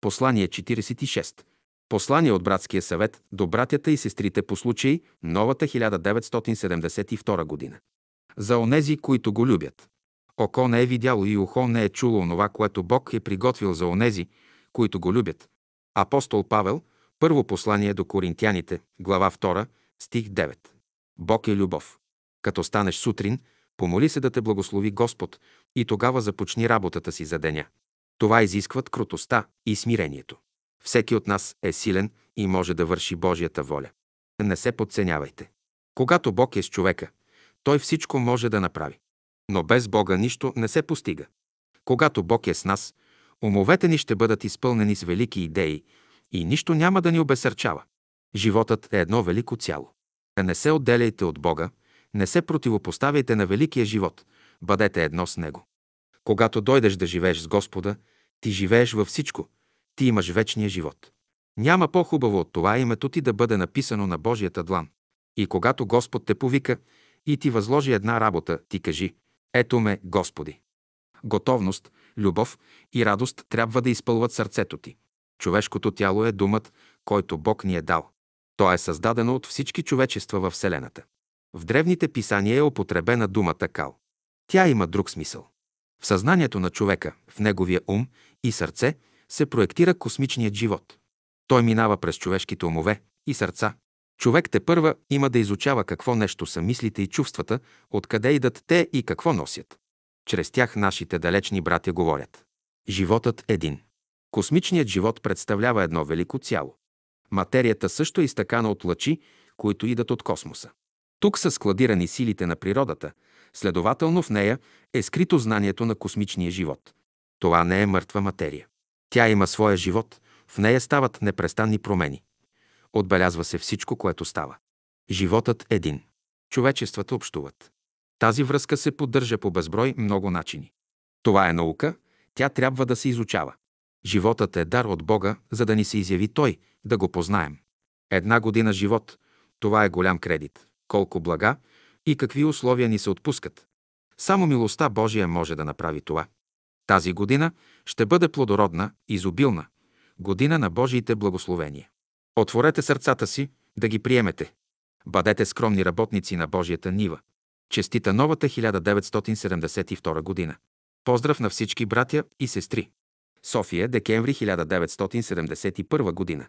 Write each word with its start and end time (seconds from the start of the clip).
Послание 0.00 0.48
46. 0.48 1.44
Послание 1.88 2.32
от 2.32 2.42
братския 2.42 2.82
съвет 2.82 3.22
до 3.32 3.46
братята 3.46 3.90
и 3.90 3.96
сестрите 3.96 4.42
по 4.42 4.56
случай 4.56 5.00
новата 5.22 5.66
1972 5.66 7.44
година. 7.44 7.78
За 8.36 8.58
онези, 8.58 8.96
които 8.96 9.32
го 9.32 9.46
любят. 9.46 9.88
Око 10.36 10.68
не 10.68 10.82
е 10.82 10.86
видяло 10.86 11.24
и 11.24 11.36
ухо 11.36 11.68
не 11.68 11.84
е 11.84 11.88
чуло 11.88 12.18
онова, 12.18 12.48
което 12.48 12.82
Бог 12.82 13.10
е 13.12 13.20
приготвил 13.20 13.74
за 13.74 13.86
онези, 13.86 14.28
които 14.72 15.00
го 15.00 15.12
любят. 15.12 15.48
Апостол 15.94 16.44
Павел, 16.44 16.82
първо 17.18 17.44
послание 17.44 17.94
до 17.94 18.04
Коринтяните, 18.04 18.80
глава 19.00 19.30
2, 19.30 19.66
стих 20.02 20.28
9. 20.28 20.56
Бог 21.18 21.48
е 21.48 21.56
любов. 21.56 21.98
Като 22.42 22.64
станеш 22.64 22.94
сутрин, 22.94 23.38
помоли 23.76 24.08
се 24.08 24.20
да 24.20 24.30
те 24.30 24.40
благослови 24.40 24.90
Господ 24.90 25.40
и 25.76 25.84
тогава 25.84 26.20
започни 26.20 26.68
работата 26.68 27.12
си 27.12 27.24
за 27.24 27.38
деня. 27.38 27.64
Това 28.18 28.42
изискват 28.42 28.90
кротостта 28.90 29.46
и 29.66 29.76
смирението. 29.76 30.36
Всеки 30.84 31.14
от 31.14 31.26
нас 31.26 31.56
е 31.62 31.72
силен 31.72 32.10
и 32.36 32.46
може 32.46 32.74
да 32.74 32.86
върши 32.86 33.16
Божията 33.16 33.62
воля. 33.62 33.90
Не 34.42 34.56
се 34.56 34.72
подценявайте. 34.72 35.50
Когато 35.94 36.32
Бог 36.32 36.56
е 36.56 36.62
с 36.62 36.70
човека, 36.70 37.10
той 37.62 37.78
всичко 37.78 38.18
може 38.18 38.48
да 38.48 38.60
направи. 38.60 38.98
Но 39.50 39.62
без 39.62 39.88
Бога 39.88 40.16
нищо 40.16 40.52
не 40.56 40.68
се 40.68 40.82
постига. 40.82 41.26
Когато 41.84 42.22
Бог 42.22 42.46
е 42.46 42.54
с 42.54 42.64
нас, 42.64 42.94
умовете 43.44 43.88
ни 43.88 43.98
ще 43.98 44.14
бъдат 44.14 44.44
изпълнени 44.44 44.96
с 44.96 45.02
велики 45.02 45.40
идеи 45.40 45.84
и 46.32 46.44
нищо 46.44 46.74
няма 46.74 47.02
да 47.02 47.12
ни 47.12 47.20
обесърчава. 47.20 47.82
Животът 48.34 48.92
е 48.92 49.00
едно 49.00 49.22
велико 49.22 49.56
цяло. 49.56 49.92
Не 50.44 50.54
се 50.54 50.70
отделяйте 50.70 51.24
от 51.24 51.40
Бога, 51.40 51.70
не 52.14 52.26
се 52.26 52.42
противопоставяйте 52.42 53.36
на 53.36 53.46
великия 53.46 53.86
живот, 53.86 54.24
бъдете 54.62 55.04
едно 55.04 55.26
с 55.26 55.36
Него. 55.36 55.67
Когато 56.28 56.60
дойдеш 56.60 56.96
да 56.96 57.06
живееш 57.06 57.38
с 57.38 57.48
Господа, 57.48 57.96
ти 58.40 58.50
живееш 58.50 58.92
във 58.92 59.08
всичко, 59.08 59.48
ти 59.96 60.06
имаш 60.06 60.30
вечния 60.30 60.68
живот. 60.68 61.12
Няма 61.56 61.88
по-хубаво 61.88 62.40
от 62.40 62.52
това 62.52 62.78
името 62.78 63.08
ти 63.08 63.20
да 63.20 63.32
бъде 63.32 63.56
написано 63.56 64.06
на 64.06 64.18
Божията 64.18 64.64
длан. 64.64 64.88
И 65.36 65.46
когато 65.46 65.86
Господ 65.86 66.26
те 66.26 66.34
повика 66.34 66.76
и 67.26 67.36
ти 67.36 67.50
възложи 67.50 67.92
една 67.92 68.20
работа, 68.20 68.58
ти 68.68 68.80
кажи 68.80 69.14
«Ето 69.54 69.80
ме, 69.80 70.00
Господи». 70.04 70.60
Готовност, 71.24 71.92
любов 72.16 72.58
и 72.94 73.06
радост 73.06 73.44
трябва 73.48 73.82
да 73.82 73.90
изпълват 73.90 74.32
сърцето 74.32 74.76
ти. 74.76 74.96
Човешкото 75.38 75.90
тяло 75.90 76.24
е 76.24 76.32
думът, 76.32 76.72
който 77.04 77.38
Бог 77.38 77.64
ни 77.64 77.76
е 77.76 77.82
дал. 77.82 78.10
То 78.56 78.72
е 78.72 78.78
създадено 78.78 79.34
от 79.34 79.46
всички 79.46 79.82
човечества 79.82 80.40
във 80.40 80.52
Вселената. 80.52 81.04
В 81.54 81.64
древните 81.64 82.08
писания 82.08 82.58
е 82.58 82.62
употребена 82.62 83.28
думата 83.28 83.68
кал. 83.72 83.98
Тя 84.46 84.68
има 84.68 84.86
друг 84.86 85.10
смисъл. 85.10 85.48
В 86.00 86.06
съзнанието 86.06 86.60
на 86.60 86.70
човека, 86.70 87.14
в 87.30 87.38
неговия 87.38 87.80
ум 87.88 88.06
и 88.44 88.52
сърце 88.52 88.94
се 89.28 89.46
проектира 89.46 89.98
космичният 89.98 90.54
живот. 90.54 90.98
Той 91.46 91.62
минава 91.62 91.96
през 91.96 92.16
човешките 92.16 92.66
умове 92.66 93.02
и 93.26 93.34
сърца. 93.34 93.74
Човек 94.18 94.50
те 94.50 94.60
първа 94.60 94.94
има 95.10 95.30
да 95.30 95.38
изучава 95.38 95.84
какво 95.84 96.14
нещо 96.14 96.46
са 96.46 96.62
мислите 96.62 97.02
и 97.02 97.06
чувствата, 97.06 97.60
откъде 97.90 98.32
идат 98.32 98.64
те 98.66 98.88
и 98.92 99.02
какво 99.02 99.32
носят. 99.32 99.78
Чрез 100.26 100.50
тях 100.50 100.76
нашите 100.76 101.18
далечни 101.18 101.60
братя 101.60 101.92
говорят. 101.92 102.44
Животът 102.88 103.44
един. 103.48 103.80
Космичният 104.30 104.88
живот 104.88 105.22
представлява 105.22 105.82
едно 105.82 106.04
велико 106.04 106.38
цяло. 106.38 106.76
Материята 107.30 107.88
също 107.88 108.20
е 108.20 108.24
изтъкана 108.24 108.70
от 108.70 108.84
лъчи, 108.84 109.20
които 109.56 109.86
идат 109.86 110.10
от 110.10 110.22
космоса. 110.22 110.70
Тук 111.20 111.38
са 111.38 111.50
складирани 111.50 112.08
силите 112.08 112.46
на 112.46 112.56
природата, 112.56 113.12
следователно 113.52 114.22
в 114.22 114.30
нея 114.30 114.58
е 114.94 115.02
скрито 115.02 115.38
знанието 115.38 115.86
на 115.86 115.94
космичния 115.94 116.50
живот. 116.50 116.94
Това 117.38 117.64
не 117.64 117.82
е 117.82 117.86
мъртва 117.86 118.20
материя. 118.20 118.66
Тя 119.10 119.28
има 119.28 119.46
своя 119.46 119.76
живот, 119.76 120.20
в 120.48 120.58
нея 120.58 120.80
стават 120.80 121.22
непрестанни 121.22 121.78
промени. 121.78 122.22
Отбелязва 122.92 123.44
се 123.44 123.58
всичко, 123.58 123.96
което 123.96 124.24
става. 124.24 124.56
Животът 125.10 125.66
един. 125.70 126.02
Човечествата 126.50 127.14
общуват. 127.14 127.72
Тази 128.18 128.42
връзка 128.42 128.76
се 128.76 128.96
поддържа 128.96 129.38
по 129.38 129.50
безброй 129.50 129.94
много 129.98 130.30
начини. 130.30 130.72
Това 131.22 131.48
е 131.48 131.52
наука, 131.52 131.94
тя 132.34 132.48
трябва 132.48 132.86
да 132.86 132.96
се 132.96 133.08
изучава. 133.08 133.54
Животът 134.04 134.56
е 134.56 134.64
дар 134.64 134.84
от 134.84 135.04
Бога, 135.04 135.36
за 135.52 135.66
да 135.66 135.76
ни 135.76 135.84
се 135.84 135.98
изяви 135.98 136.28
Той, 136.28 136.58
да 136.84 136.98
го 136.98 137.08
познаем. 137.08 137.58
Една 138.10 138.40
година 138.40 138.72
живот– 138.72 139.18
това 139.60 139.84
е 139.84 139.88
голям 139.88 140.18
кредит. 140.18 140.66
Колко 140.88 141.20
блага 141.20 141.56
и 142.06 142.16
какви 142.16 142.44
условия 142.44 142.88
ни 142.88 142.98
се 142.98 143.10
отпускат. 143.10 143.66
Само 144.18 144.46
милостта 144.46 144.88
Божия 144.88 145.28
може 145.28 145.56
да 145.56 145.64
направи 145.64 146.00
това. 146.00 146.26
Тази 146.86 147.12
година 147.12 147.52
ще 147.86 148.06
бъде 148.06 148.28
плодородна, 148.28 148.90
изобилна, 149.08 149.66
година 150.18 150.58
на 150.58 150.70
Божиите 150.70 151.14
благословения. 151.14 151.88
Отворете 152.36 152.82
сърцата 152.82 153.26
си 153.26 153.50
да 153.76 153.88
ги 153.88 153.98
приемете. 153.98 154.52
Бъдете 155.06 155.44
скромни 155.44 155.84
работници 155.84 156.36
на 156.36 156.46
Божията 156.46 156.92
нива. 156.92 157.18
Честита 157.70 158.12
новата 158.12 158.48
1972 158.48 160.22
година. 160.22 160.56
Поздрав 161.04 161.40
на 161.40 161.50
всички 161.50 161.86
братя 161.86 162.24
и 162.40 162.48
сестри. 162.48 162.90
София, 163.42 163.88
декември 163.88 164.34
1971 164.34 166.12
година. 166.12 166.46